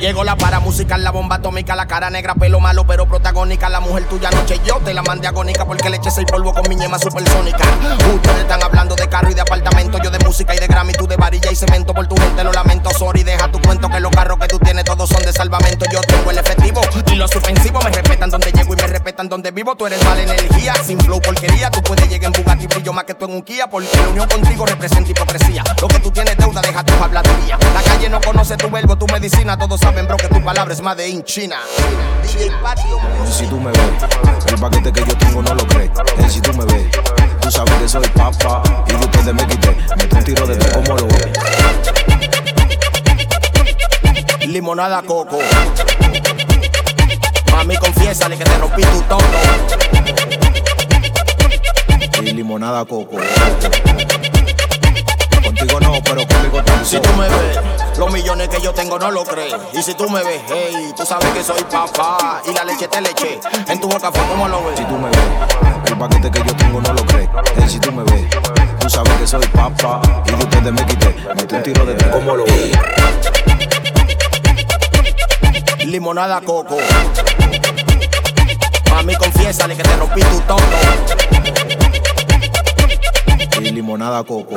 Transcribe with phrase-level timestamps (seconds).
[0.00, 3.68] Llegó la para musical, la bomba atómica, la cara negra, pelo malo, pero protagónica.
[3.68, 6.68] La mujer tuya noche yo te la mandé agónica porque le eché seis polvo con
[6.68, 7.64] mi ñema supersónica.
[8.14, 11.08] Ustedes están hablando de carro y de apartamento, yo de música y de Grammy, tú
[11.08, 11.92] de varilla y cemento.
[11.92, 14.84] Por tu gente lo lamento, sorry, deja tu cuento que los carros que tú tienes
[14.84, 15.84] todos son de salvamento.
[15.90, 16.80] Yo tengo el efectivo
[17.10, 19.74] y los ofensivos me respetan donde llego y me respetan donde vivo.
[19.74, 21.70] Tú eres mala energía, sin flow porquería.
[21.72, 24.28] Tú puedes llegar en Bugatti brillo más que tú en un Kia porque la unión
[24.28, 25.64] contigo representa hipocresía.
[25.82, 27.58] Lo que tú tienes deuda, deja tu habladuría.
[27.74, 30.80] La calle no conoce tu verbo, tu medicina, todos saben, bro, que tu palabra es
[30.80, 31.56] más de in China.
[33.30, 33.80] Si tú me ves,
[34.46, 35.90] el paquete que yo tengo no lo crees.
[36.28, 36.86] si tú me ves,
[37.40, 39.76] tú sabes que soy papá y de ustedes me quité.
[39.96, 41.28] Mete un tiro de ti como lo ves.
[44.46, 45.38] Limonada coco.
[47.52, 49.20] Mami, confiésale que te rompí tu todo.
[52.22, 53.16] Y limonada coco.
[55.44, 56.84] Contigo no, pero conmigo tampoco.
[56.84, 57.58] Si tú me ves,
[57.98, 59.54] los millones que yo tengo no lo crees.
[59.72, 62.40] Y si tú me ves, hey, tú sabes que soy papá.
[62.48, 63.40] Y la leche te leche.
[63.66, 64.78] En tu boca fue como lo ves.
[64.78, 65.18] Si tú me ves,
[65.86, 67.28] el paquete que yo tengo no lo crees.
[67.56, 68.26] Hey, si tú me ves,
[68.78, 70.00] tú sabes que soy papá.
[70.26, 71.14] Y de ustedes me quité.
[71.34, 72.78] Mete un tiro de ti como lo ves.
[75.84, 76.78] Limonada coco.
[78.90, 80.58] Mami, confiésale que te rompí tu todo.
[83.60, 84.56] Y limonada coco.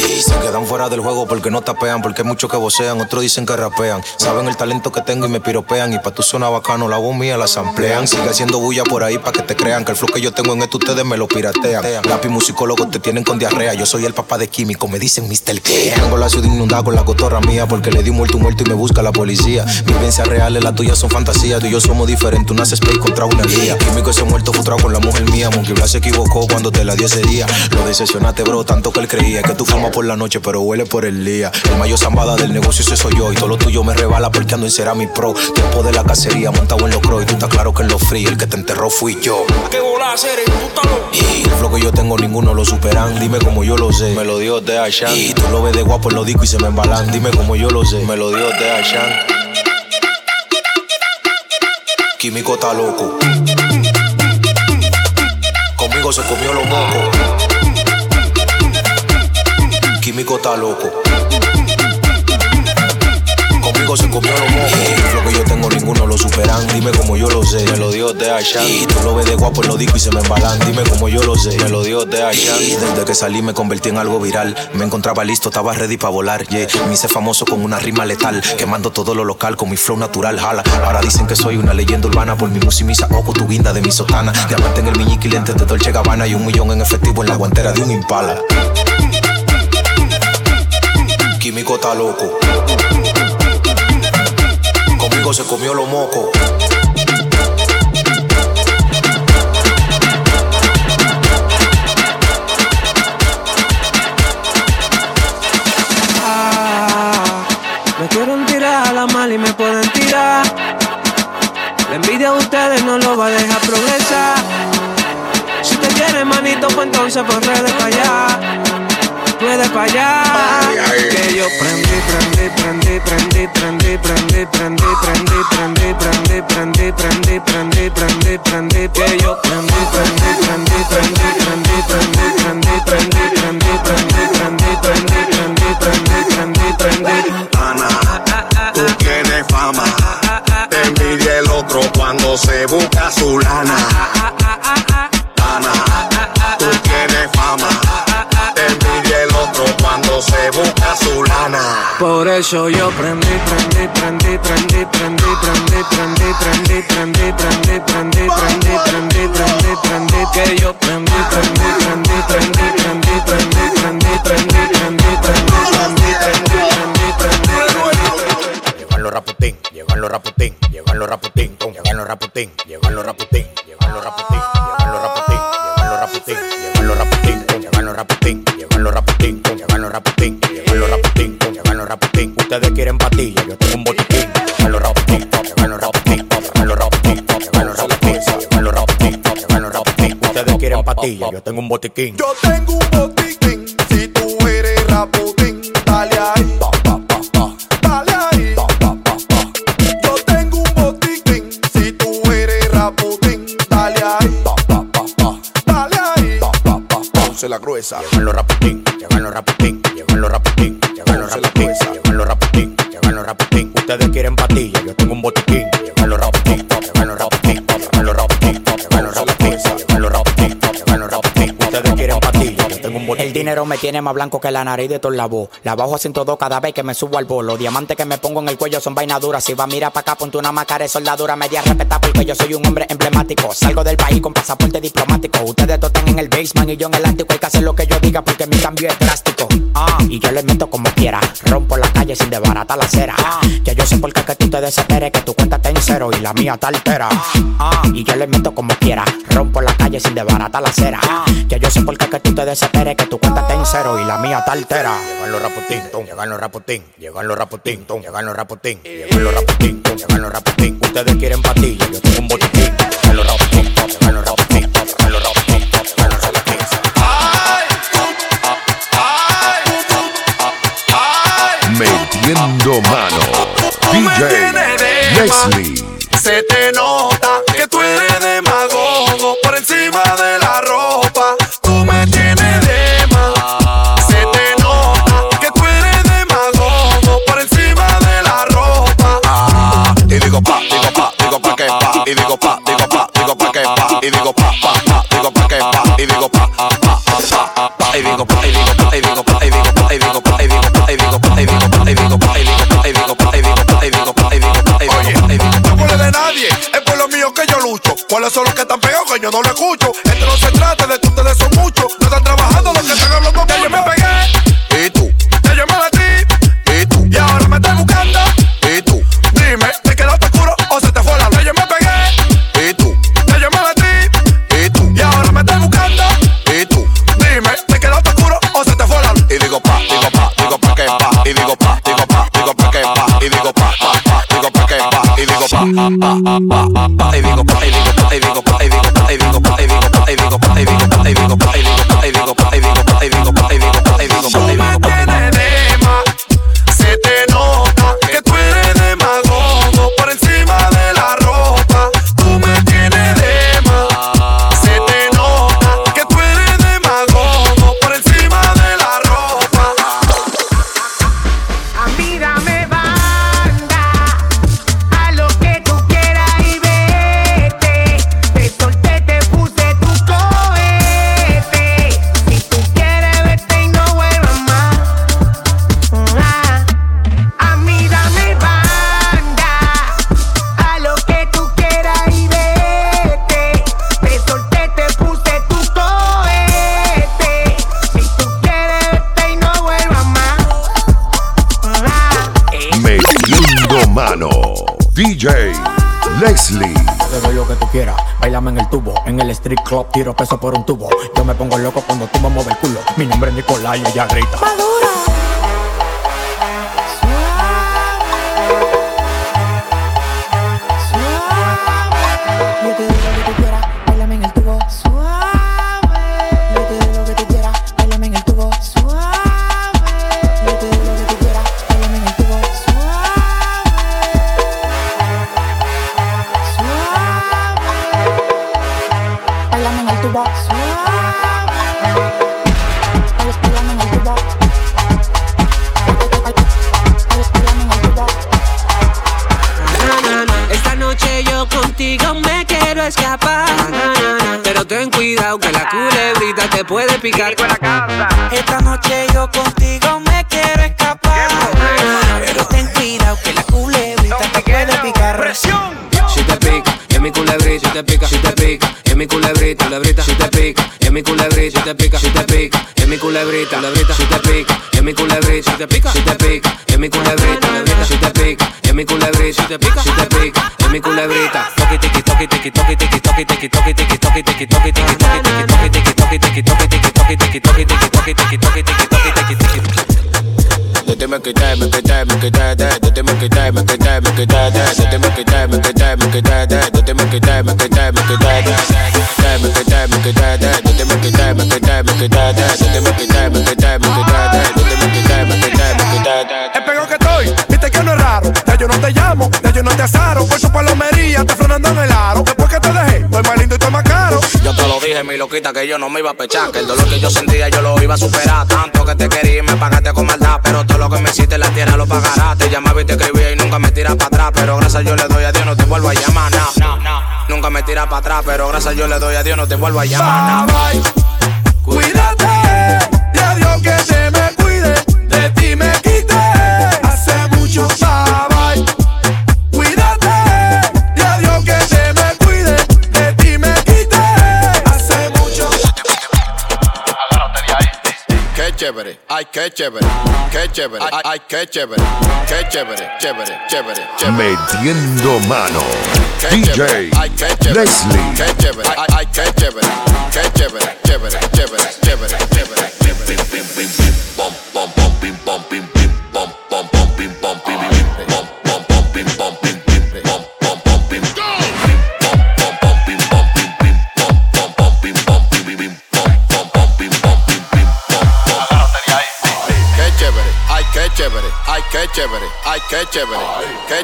[0.00, 3.46] Se quedan fuera del juego porque no tapean, porque hay muchos que vocean, otros dicen
[3.46, 4.02] que rapean.
[4.16, 5.92] Saben el talento que tengo y me piropean.
[5.92, 8.08] Y pa' tu zona bacano, la voz mía la samplean.
[8.08, 10.54] Sigue haciendo bulla por ahí pa' que te crean que el flow que yo tengo
[10.54, 11.84] en esto ustedes me lo piratean.
[12.08, 13.74] Lápiz musicólogos te tienen con diarrea.
[13.74, 15.60] Yo soy el papá de químico, me dicen Mr.
[15.60, 15.70] K.
[15.94, 18.62] Tengo la ciudad inundada con la cotorra mía porque le di un muerto un muerto
[18.64, 19.64] y me busca la policía.
[19.84, 21.60] Vivencias reales, las tuyas son fantasías.
[21.60, 23.76] Tú y yo somos diferentes, tú naces space contra una guía.
[23.78, 25.50] Químico ese muerto frustrado con la mujer mía.
[25.50, 27.46] Monkey Blas se equivocó cuando te la dio ese día.
[27.72, 31.04] Lo decepcionaste, bro, tanto que él creía que tú por la noche, pero huele por
[31.04, 31.50] el día.
[31.70, 33.32] El mayor zambada del negocio, ese soy yo.
[33.32, 35.34] Y todo lo tuyo me rebala porque ando en Cerami Pro.
[35.54, 37.20] Tiempo de la cacería, montado en los crow.
[37.20, 39.44] Y tú estás claro que en los free, el que te enterró fui yo.
[39.70, 40.38] ¿Qué bola hacer?
[41.12, 43.18] Y el flow que yo tengo, ninguno lo superan.
[43.18, 44.14] Dime como yo lo sé.
[44.14, 45.14] Me lo dio de Ashan.
[45.14, 47.10] Y tú lo ves de guapo en los discos y se me embalan.
[47.10, 48.04] Dime como yo lo sé.
[48.04, 49.10] Me lo dio de Ashan.
[52.18, 53.18] Químico está loco.
[55.76, 57.59] Conmigo se comió los mocos.
[60.10, 60.90] Químico está loco.
[63.62, 65.14] Conmigo se comió los mocos.
[65.14, 66.66] Lo que yo tengo ninguno lo superan.
[66.74, 67.64] Dime como yo lo sé.
[67.66, 68.66] Me lo dio de Ashan.
[68.66, 70.58] Y tú lo ves de guapo en los discos y se me embalan.
[70.66, 71.56] Dime como yo lo sé.
[71.58, 72.60] Me lo dio de Ashan.
[72.60, 74.56] Y desde que salí me convertí en algo viral.
[74.72, 76.44] Me encontraba listo, estaba ready para volar.
[76.48, 76.66] Yeah.
[76.88, 78.42] Me hice famoso con una rima letal.
[78.58, 80.40] Quemando todo lo local con mi flow natural.
[80.40, 80.64] Jala.
[80.84, 83.72] Ahora dicen que soy una leyenda urbana por mi música y mi saoco, tu guinda
[83.72, 84.32] de mi sotana.
[84.48, 86.26] Diamante en el miñique y lentes de Dolce Gabbana.
[86.26, 88.42] Y un millón en efectivo en la guantera de un impala.
[91.50, 92.38] Químico está loco.
[94.96, 96.30] Conmigo se comió los mocos.
[107.98, 110.46] Me quieren tirar a la mal y me pueden tirar.
[111.88, 114.38] La envidia de ustedes no lo va a dejar progresar.
[115.62, 118.89] Si te quieren manito, pues entonces pues redes para allá.
[119.50, 120.22] Puede para allá.
[121.10, 127.90] Que yo prendí, prendí, prendí, prendí, prendí, prendí, prendí, prendí, prendí, prendí, prendí, prendí, prendí,
[127.90, 135.10] prendí, prendí, que yo prendí, prendí, prendí, prendí, prendí, prendí, prendí, prendí, prendí, prendí, prendí,
[135.10, 135.39] prendí,
[152.40, 159.28] eso yo prendí, prendí, prendí, prendí, prendí, prendí, prendí, prendí, prendí, prendí, prendí, prendí, prendí,
[159.28, 166.08] prendí, prendí, que yo prendí, prendí, prendí, prendí, prendí, prendí, prendí, prendí, prendí, prendí, prendí,
[166.16, 167.56] prendí, prendí, prendí.
[168.78, 173.46] Llegan los raputín, llegan los raputín, llegan los raputín, llegan los raputín, llegan los raputín,
[173.66, 175.36] llegan los raputín, llegan los raputín,
[175.76, 180.40] llegan los raputín, llegan los raputín, llegan los raputín, llegan los raputín, llegan los raputín,
[180.40, 184.28] llegan los raputín, llegan los raputín ustedes quieren patilla, yo tengo un botiquín.
[184.58, 185.92] Me lo robo, me lo robo,
[186.58, 186.90] me lo robo,
[187.54, 187.88] me lo robo,
[188.52, 188.86] me lo robo,
[189.54, 189.70] me lo.
[190.20, 192.16] Ustedes quieren patilla, yo tengo un botiquín.
[192.16, 196.58] Yo tengo un botiquín, si tú eres raputín, dale ahí.
[197.82, 198.54] Dale ahí.
[200.02, 201.50] Yo tengo un botiquín,
[203.68, 204.42] dale ahí.
[205.66, 206.40] Dale ahí.
[207.36, 207.56] Dale
[208.36, 208.49] ahí.
[223.70, 225.48] Me tiene más blanco que la nariz de todo la voz.
[225.62, 227.56] La bajo a 102 cada vez que me subo al bolo.
[227.56, 229.44] Diamantes que me pongo en el cuello son vainas duras.
[229.44, 232.34] Si va a mirar pa' acá, ponte una máscara de soldadura media respetada porque yo
[232.34, 233.54] soy un hombre emblemático.
[233.54, 235.44] Salgo del país con pasaporte diplomático.
[235.44, 237.32] Ustedes están en el basement y yo en el ático.
[237.32, 239.46] Hay que hacer lo que yo diga porque mi cambio es drástico.
[239.74, 241.20] Ah, y yo les meto como quiera.
[241.44, 243.14] Rompo la calle sin desbaratar la acera.
[243.18, 245.76] Ah, que yo sé por qué que tú te desesperes, que tu cuenta está en
[245.80, 247.08] cero y la mía está altera.
[247.60, 249.04] Ah, y yo les meto como quiera.
[249.28, 250.98] Rompo la calle sin desbaratar la acera.
[251.04, 253.59] Ah, que yo sé por qué que tú te desesperes, que tu cuenta está en
[253.64, 254.96] cero y la mía está altera.
[255.06, 259.24] Llegan los rapotín, tom, llegan los rapotín, llegan los rapotín, tom, llegan los rapotín, llegan
[259.24, 260.78] los rapotín, tom, llegan los rapotín.
[260.82, 262.76] Ustedes quieren patilla, yo tengo un botiquín.
[263.02, 266.56] Llegan los rapotín, tom, llegan los rapotín, tom, llegan los rapotín, tom, llegan los rapotín.
[271.78, 273.18] Metiendo mano.
[273.92, 274.52] DJ
[275.14, 275.84] Leslie.
[276.22, 277.42] Se te nota
[292.10, 295.30] y digo pa, digo pa, digo pa que pa, y digo pa, pa, pa, digo
[295.32, 298.96] pa que pa, y digo pa, pa, pa, pa, y digo pa, y digo pa,
[298.96, 301.90] y digo pa, y digo pa, y digo pa, y digo pa, y digo pa,
[301.90, 303.84] y digo pa, y digo pa, y digo pa, y digo pa, y digo pa,
[303.84, 305.86] y digo pa, y digo pa, y digo pa.
[305.86, 307.94] No de nadie, es por lo mío que yo lucho.
[308.08, 309.92] ¿Cuáles son los que están pegados que yo no lo escucho?
[310.02, 311.09] Esto no se trata de que
[399.92, 400.88] tiro peso por un tubo.
[401.14, 402.80] Yo me pongo loco cuando tú me mueves el culo.
[402.96, 404.38] Mi nombre es Nicolás y ella grita.
[404.58, 404.99] Yo
[459.70, 463.56] culebrita, si te pica, es mi culebrita, si te pica, si te pica, mi culebrita,
[463.56, 466.90] culebrita, si te pica, es mi culebrita, si te pica, si te pica, es mi
[466.90, 467.48] culebrita,
[467.86, 471.50] si te pica, es mi culebrita, si te pica, te pica, es mi culebrita.
[471.56, 475.12] Toki tiki toki tiki toki tiki toki tiki toki tiki toki tiki toki tiki toki
[475.22, 478.86] tiki toki tiki toki tiki toki tiki toki tiki toki tiki toki tiki toki tiki
[478.90, 480.00] toki tiki tiki
[480.90, 484.66] Dete me quité, me quité, me quité, dete me quité, me quité, me quité, me
[484.74, 486.02] quité, me quité, me quité, me
[487.54, 488.32] quité, me quité,
[489.38, 490.34] me quité, me quité,
[490.84, 494.76] me quité, me me quité, me quité, dete me quité, me quité, me quité, dete
[494.76, 496.14] me quité, me quité, me quité.
[496.54, 498.32] Es pegado que estoy, viste que no es raro.
[498.46, 499.90] Ya yo no te llamo, ya yo no te.
[500.10, 502.22] Por su palomería, te frenando en el aro.
[502.22, 504.20] Después que te dejé, estoy más lindo y estoy más caro.
[504.42, 506.50] Yo te lo dije mi loquita, que yo no me iba a pechar.
[506.50, 508.46] Que el dolor que yo sentía yo lo iba a superar.
[508.46, 510.40] Tanto que te quería y me pagaste con maldad.
[510.42, 512.36] Pero todo lo que me hiciste en la tierra lo pagará.
[512.36, 514.30] Te llamaba y te escribía y nunca me tiras para atrás.
[514.34, 516.32] Pero gracias yo le doy a Dios, no te vuelvo a llamar.
[516.32, 517.02] No.
[517.28, 518.22] Nunca me tiras para atrás.
[518.26, 520.46] Pero gracias yo le doy a Dios, no te vuelvo a llamar.
[520.46, 520.82] Bye.
[521.64, 522.26] Cuídate,
[539.20, 539.86] ay, qué chévere,
[540.32, 541.82] qué chévere, ay, ay, qué chévere,
[542.26, 544.12] qué chévere, chévere, chévere, chévere.
[544.16, 545.62] Metiendo mano.
[546.20, 548.14] Qué DJ chévere, ay, qué chévere, Leslie.
[548.16, 549.68] Qué chévere, ay, ay, qué chévere,
[550.12, 552.39] qué chévere, chévere, chévere, chévere, chévere.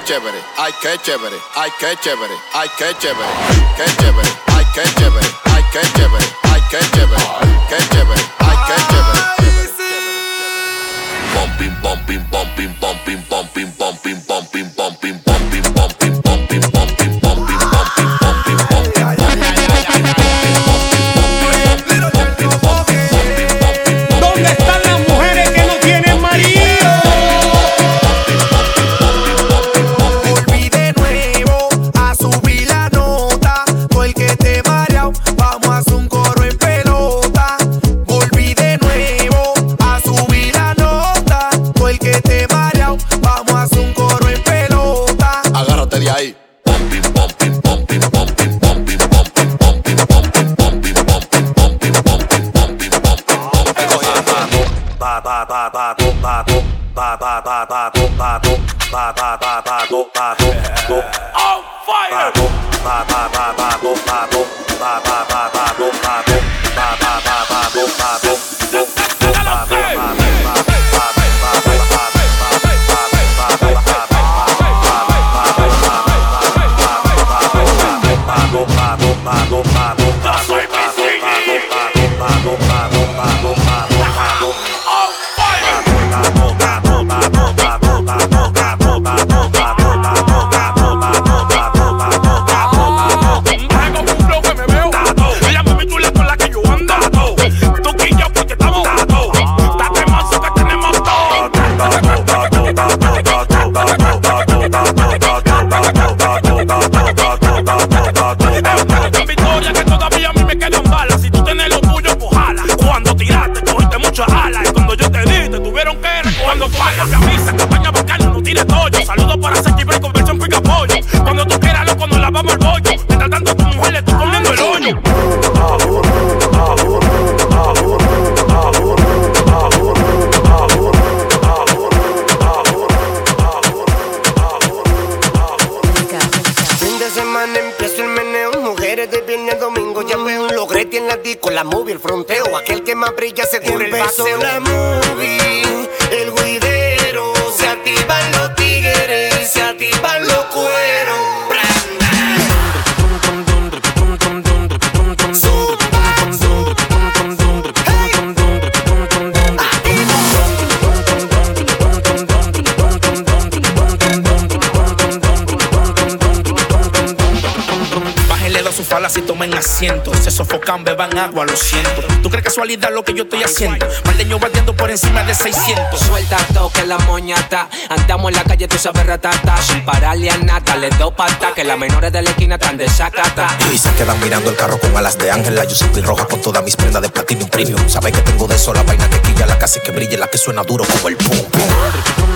[0.07, 3.27] Chévere, ay, qué chévere, ay, qué chévere, ay, qué chévere,
[3.77, 7.46] qué chévere, ay, qué chévere, ay, qué chévere, ay, qué chévere,
[124.87, 124.95] Fin
[137.01, 141.09] de semana empiezo el meneo, mujeres de viernes a domingo ya veo un logrete en
[141.09, 144.39] la disco, la movie, el fronteo, aquel que más brilla se tiene el paseo.
[144.39, 144.61] la
[169.19, 170.13] y tomen asiento.
[170.15, 172.03] Se sofocan, beban agua, lo siento.
[172.23, 173.87] ¿Tú crees casualidad lo que yo estoy haciendo?
[174.05, 176.01] Maldeño batiendo por encima de 600.
[176.01, 177.69] Suelta toque la moñata.
[177.89, 179.57] Andamos en la calle, tú sabes ratata.
[179.63, 181.53] Sin pararle a nada, le doy pata.
[181.55, 183.49] Que las menores de la esquina están de sacata.
[183.73, 186.63] Y se quedan mirando el carro con alas de ángel, la yo roja con todas
[186.63, 187.89] mis prendas de platinum premium.
[187.89, 190.39] Sabes que tengo de eso la vaina que quilla, la casa que brille, la que
[190.39, 192.36] suena duro como el pum pum.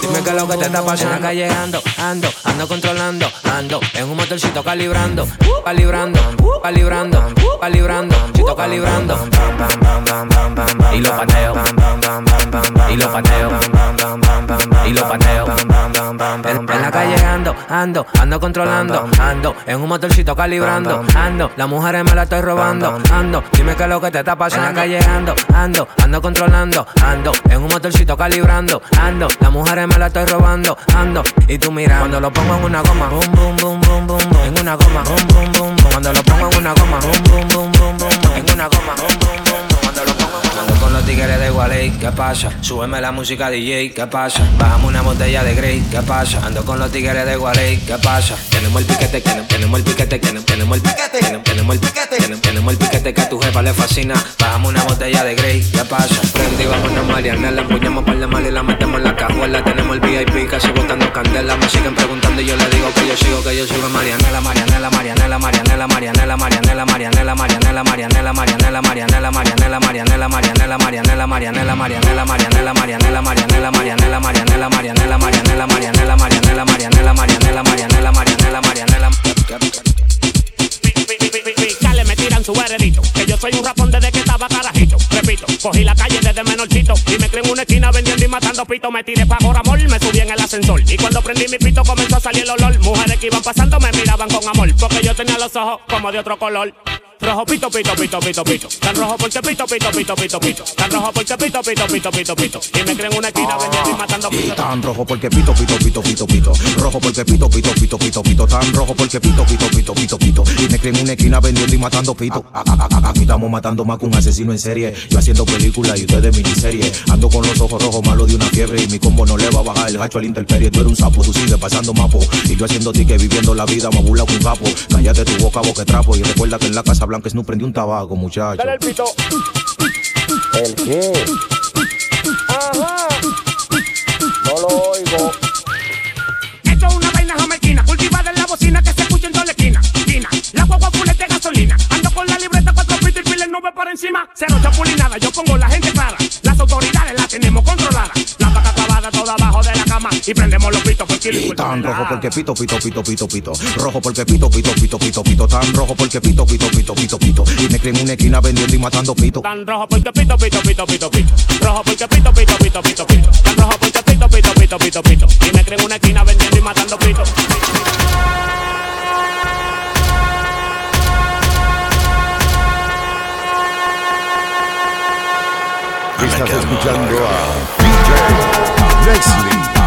[0.00, 1.82] Dime que lo que te está pasando acá llegando.
[1.98, 3.26] Ando, ando controlando.
[3.52, 5.26] Ando en un motorcito calibrando.
[5.64, 6.20] Calibrando,
[6.62, 8.16] calibrando, calibrando.
[8.32, 9.18] Chito calibrando.
[10.92, 11.54] Y lo pateo.
[12.90, 13.50] Y lo pateo.
[14.86, 15.46] y lo pateo.
[16.44, 21.68] En, en la calle ando, ando, ando controlando, ando, en un motorcito calibrando, ando, las
[21.68, 24.68] mujeres me la estoy robando, ando, dime qué es lo que te está pasando.
[24.68, 29.86] En la calle ando, ando, ando controlando, ando, en un motorcito calibrando, ando, las mujeres
[29.88, 33.32] me la estoy robando, ando, y tú mira, cuando lo pongo en una goma, boom,
[33.32, 36.50] boom, boom, boom, boom, boom, en una goma, boom, boom, boom, boom, cuando lo pongo
[36.50, 39.68] en una goma, boom, boom, boom, boom, boom, boom, en una goma, boom, boom, boom,
[39.68, 42.50] boom, cuando lo pongo en Ando con los tigres de Gualey, ¿qué pasa?
[42.60, 44.48] Súbeme la música DJ, ¿qué pasa?
[44.56, 46.44] Bajamos una botella de Grey, ¿qué pasa?
[46.46, 48.36] Ando con los tigres de Gualey, ¿qué pasa?
[48.50, 52.72] Tenemos el piquete, tenemos, tenemos el piquete, tenemos, tenemos el piquete, tenemos, el piquete, tenemos,
[52.72, 54.14] el piquete que a tu jefa le fascina.
[54.38, 56.20] Bajamos una botella de Grey, ¿qué pasa?
[56.32, 59.64] Prendí bajo una Mariana, la empuñamos para la mal y la metemos en la cajuela.
[59.64, 61.56] Tenemos el VIP casi botando candela.
[61.56, 64.90] Me siguen preguntando y yo le digo que yo sigo, que yo sigo Marianela, Marianela,
[64.90, 71.74] Marianela, Marianela, Marianela, Marianela, Marianela, Marianela, Marianela, Marianela, Marianela, Marianela, Marianela, Marianela, Marianela, Marianela, Marianela,
[71.74, 79.10] Marianela, Marianela, Marianela, Marianela, Marianela, Marianela, Marianela, Marianela, Marianela, Marianela, Marianela, Marianela, Marianela, Marianela,
[81.56, 82.52] Fiscales me tiran su.
[82.52, 84.96] Que yo soy un rapón desde que estaba carajito.
[85.10, 86.94] Repito, cogí la calle desde menorcito.
[87.06, 88.90] Y me creé en una esquina vendiendo y matando pito.
[88.90, 90.80] Me tiré pa' amor, me subí en el ascensor.
[90.80, 92.78] Y cuando prendí mi pito comenzó a salir el olor.
[92.80, 94.68] Mujeres que iban pasando me miraban con amor.
[94.78, 96.74] Porque yo tenía los ojos como de otro color.
[97.20, 98.68] Rojo pito, pito, pito, pito, pito.
[98.80, 100.64] Tan rojo porque pito, pito, pito, pito, pito.
[100.76, 102.60] Tan rojo porque pito, pito, pito, pito, pito.
[102.74, 104.54] Y me creen en una esquina vendiendo y matando pito.
[104.54, 106.52] tan rojo porque pito, pito, pito, pito, pito.
[106.76, 108.46] Rojo porque pito, pito, pito, pito, pito.
[108.46, 110.44] Tan rojo porque pito, pito, pito, pito, pito.
[110.58, 112.44] Y me creen en una esquina vendiendo y matando pito.
[112.52, 114.92] Aquí estamos matando más que un asesino en serie.
[115.08, 116.92] Yo haciendo películas y ustedes miniserie.
[117.10, 118.82] Ando con los ojos rojos malos de una fiebre.
[118.82, 120.70] Y mi combo no le va a bajar el hacho al interperie.
[120.70, 122.18] Tú eres un sapo, tú sigues pasando mapo.
[122.48, 124.64] Y yo haciendo ticket viviendo la vida, me burla con un capo.
[124.88, 126.16] Cállate tu boca, boca trapo.
[126.16, 128.56] Y recuerda que en la Casa Blanca Snoop prendió un tabaco, muchacho.
[128.56, 129.04] Dale el pito.
[130.54, 131.12] ¿El qué?
[134.44, 135.32] No lo oigo.
[136.64, 139.50] Esto es una vaina jamaiquina, cultivada en la bocina que se escucha en toda la
[139.52, 139.80] esquina.
[139.94, 141.76] Esquina, la guagua full es de gasolina.
[141.90, 144.28] Ando con la libreta, cuatro pitos y piles nube por encima.
[144.34, 145.68] Cero chapulinada, yo pongo la
[150.04, 150.22] cama.
[150.26, 153.52] Y prendemos los pitos por kilo y tan rojo porque pito, pito, pito, pito, pito.
[153.76, 155.48] Rojo porque pito, pito, pito, pito, pito.
[155.48, 157.44] Tan rojo porque pito, pito, pito, pito, pito.
[157.58, 159.40] Y me creen en una esquina vendiendo y matando pito.
[159.40, 161.34] Tan rojo porque pito, pito, pito, pito, pito.
[161.60, 163.30] Rojo porque pito, pito, pito, pito, pito.
[163.30, 165.26] Tan rojo porque pito, pito, pito, pito, pito.
[165.48, 167.22] Y me creen en una esquina vendiendo y matando pito.
[176.24, 179.83] Estás escuchando a DJ Leslie.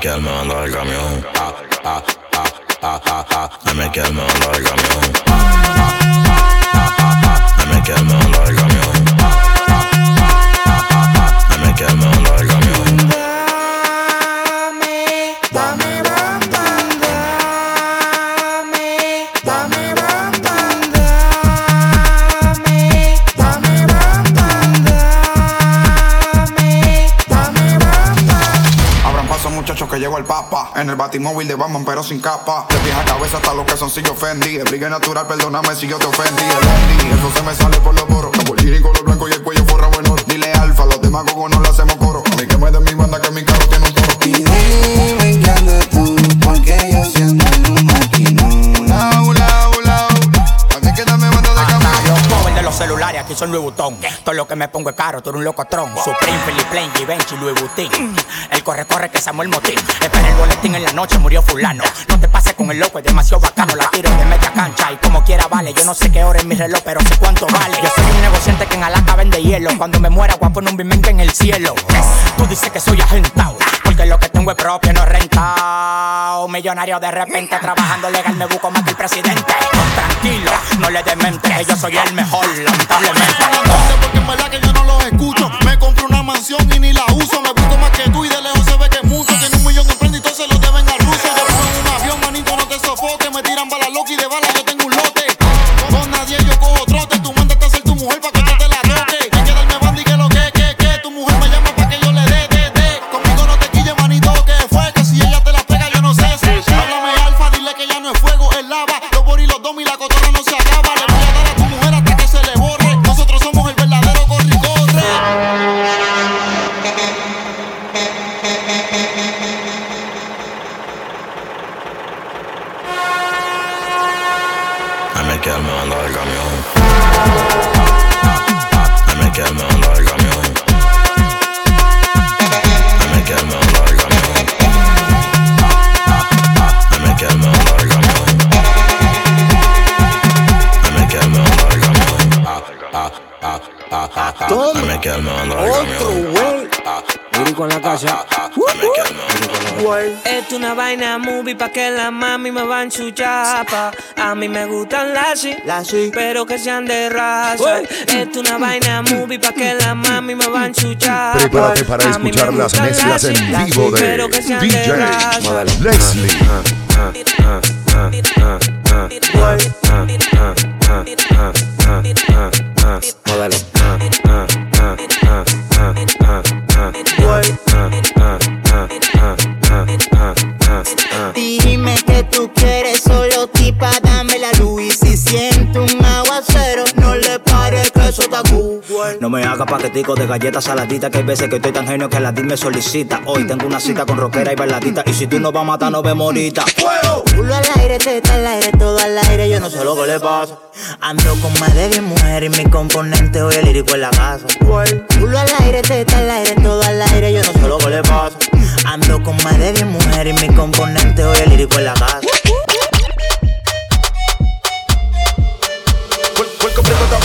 [0.00, 1.22] calme, larga mion.
[1.34, 1.52] Ah,
[1.84, 2.48] ah, ah,
[2.82, 5.29] ah, ah, ah, me calme, larga mion.
[31.00, 32.66] Batimóvil de Batman pero sin capa.
[32.68, 34.56] De pies a cabeza hasta los calzoncillos Fendi.
[34.56, 36.42] El brigue natural, perdóname si yo te ofendí.
[36.42, 38.36] El Fendi, eso se me sale por los poros.
[38.36, 40.22] Lamborghini color blanco y el cuello forrado en oro.
[40.26, 42.22] Dile alfa, los demagogos no le hacemos coro.
[42.30, 44.12] A mí que me den mi banda que mi carro tiene un toro.
[44.24, 48.88] Y dime qué andas tú, porque yo siendo un maquinón.
[48.88, 50.08] Lau, lau, lau
[50.70, 53.96] Así que dame banda de camión Joven de los celulares, aquí son Louis Vuitton.
[54.22, 55.94] Todo lo que me pongo es caro, tú eres un locotrón.
[56.04, 58.16] Supreme, Philip Plain, Givenchy, Louis Vuitton.
[58.60, 59.74] El corre, corre que Samuel Motín.
[60.02, 61.82] Espera el boletín en la noche, murió fulano.
[62.08, 63.74] No te pases con el loco, es demasiado bacano.
[63.74, 65.72] La tiro de media cancha y como quiera vale.
[65.72, 67.78] Yo no sé qué hora es mi reloj, pero sé cuánto vale.
[67.82, 69.70] Yo soy un negociante que en Alaska vende hielo.
[69.78, 71.74] Cuando me muera, guapo en un bimenque en el cielo.
[72.36, 76.46] Tú dices que soy agentado, porque lo que tengo es propio, no es rentado.
[76.48, 79.54] Millonario de repente, trabajando legal, me busco más que el presidente.
[79.94, 83.40] Tranquilo, no le demente, yo soy el mejor, lamentablemente.
[148.06, 148.30] Camión.
[150.24, 153.92] Esto una vaina movie pa' que la mami me van su chapa.
[154.16, 155.40] A mí me gustan las
[155.86, 157.80] sí, pero que sean de raza.
[158.06, 161.38] Esto una vaina movie pa' que la mami me van su chapa.
[161.38, 164.96] Prepárate para escuchar las mezclas las en vivo de pero que sean de DJ.
[165.80, 166.30] Leslie.
[189.90, 192.56] Paquetico de galletas saladitas Que hay veces que estoy tan genio que la DIL me
[192.56, 195.64] solicita Hoy tengo una cita con rockera y bailadita Y si tú no vas a
[195.64, 196.64] matar, nos vemos ahorita
[197.36, 200.20] Culo al aire, teta al aire, todo al aire, yo no sé lo que le
[200.20, 200.58] pasa.
[201.00, 204.46] Ando con más de 10 mujeres y mi componente hoy el lírico en la casa.
[205.18, 208.02] Culo al aire, teta al aire, todo al aire, yo no sé lo que le
[208.02, 208.36] pasa.
[208.84, 212.20] Ando con más de 10 mujeres y mi componente hoy el lírico en la casa.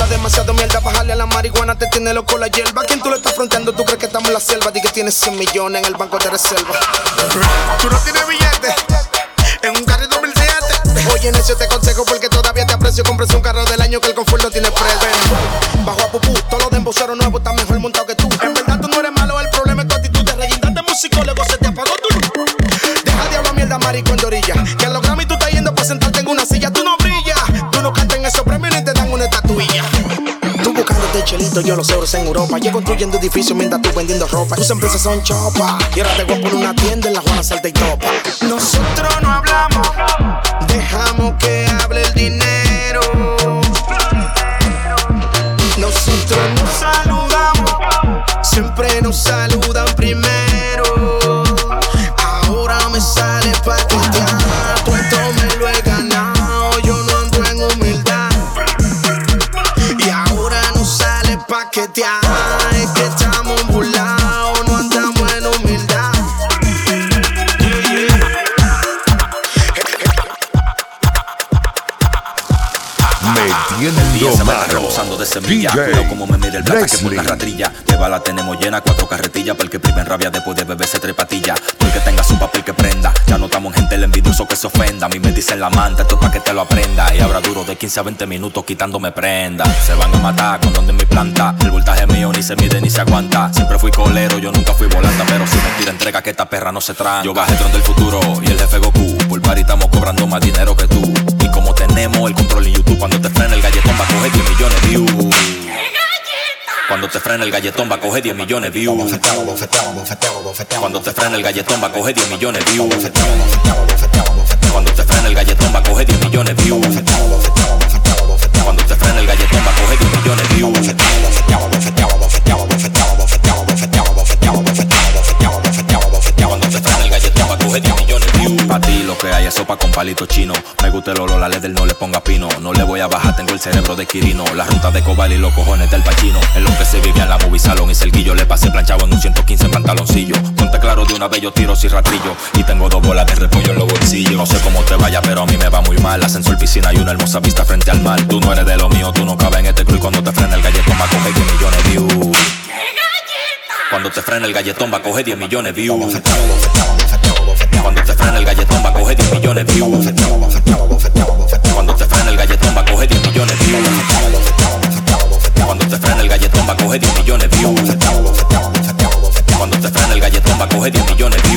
[0.09, 2.83] Demasiado mierda Bajarle a la marihuana te tiene loco la hierba.
[2.83, 3.73] ¿Quién tú le estás fronteando?
[3.73, 4.71] ¿Tú crees que estamos en la selva?
[4.71, 6.75] Di que tienes 100 millones en el banco de reserva.
[7.81, 8.75] Tú no tienes billete
[9.63, 13.03] En un carro 2007 Oye, necio te aconsejo porque todavía te aprecio.
[13.03, 15.35] Compres un carro del año que el confort no tiene precio
[15.85, 17.55] Bajo a pupú, todos los de nuevos Están
[31.61, 34.55] yo los euros en Europa Yo construyendo edificios mientras tú vendiendo ropa.
[34.55, 37.43] Tus empresas son chopa Y ahora te voy a poner una tienda en la Juana
[37.43, 38.07] Salta y Topa.
[38.41, 39.87] Nosotros no hablamos
[40.67, 41.34] Dejamos
[75.41, 77.19] semilla, cuidado como me mide el plata que Leslie.
[77.19, 77.71] una ratrilla.
[77.85, 79.55] De bala tenemos llena, cuatro carretillas.
[79.55, 81.55] Para el que en rabia después de beberse trepatilla.
[81.77, 83.13] Tú el que tenga su papel que prenda.
[83.27, 85.07] Ya notamos en gente el envidioso que se ofenda.
[85.07, 87.13] A mí me dicen la manta, esto es pa' que te lo aprenda.
[87.13, 89.65] Y ahora duro de 15 a 20 minutos quitándome prenda.
[89.85, 91.55] Se van a matar con donde mi planta.
[91.61, 93.51] El voltaje mío ni se mide ni se aguanta.
[93.53, 95.25] Siempre fui colero, yo nunca fui volanta.
[95.27, 97.23] Pero si mentira entrega que esta perra no se tranca.
[97.23, 98.77] Yo bajé el tron del futuro y el jefe
[107.25, 109.19] frena el galletón va a coger 10 millones de views.
[110.79, 113.11] Cuando te frena el galletón va a coger 10 millones de views.
[114.71, 116.85] Cuando te frena el galletón va a coger 10 millones de views.
[118.63, 121.94] Cuando te frena el galletón va a coger 10 millones de views.
[129.65, 130.53] Sopa con palito chino.
[130.83, 132.47] Me gusta el olor, la del no le ponga pino.
[132.61, 134.43] No le voy a bajar, tengo el cerebro de Quirino.
[134.53, 136.39] La ruta de Cobal y los cojones del pachino.
[136.55, 138.35] En lo que se vivía en la movie salón y Selguillo.
[138.35, 140.35] Le pasé planchado en un 115 en pantaloncillo.
[140.55, 141.89] Ponte claro de una vez yo tiro sin.
[142.55, 144.33] Y tengo dos bolas de repollo en los bolsillos.
[144.33, 146.23] No sé cómo te vaya, pero a mí me va muy mal.
[146.23, 148.21] Ascensor, piscina y una hermosa vista frente al mar.
[148.27, 149.97] Tú no eres de lo mío, tú no cabes en este club.
[149.97, 152.37] Y cuando te frena el galletón va a coger 10 millones de views.
[153.89, 156.21] Cuando te frena el galletón va a coger 10 millones de views.
[157.85, 159.73] Cuando te frena el galletón va a coger 10 millones de
[161.71, 163.65] Cuando te frena el galletón va a coger 10 millones de
[165.63, 167.57] Cuando te frena el galletón va a coger 10 millones de
[169.55, 171.49] Cuando te frena el galletón va a coger 10 millones de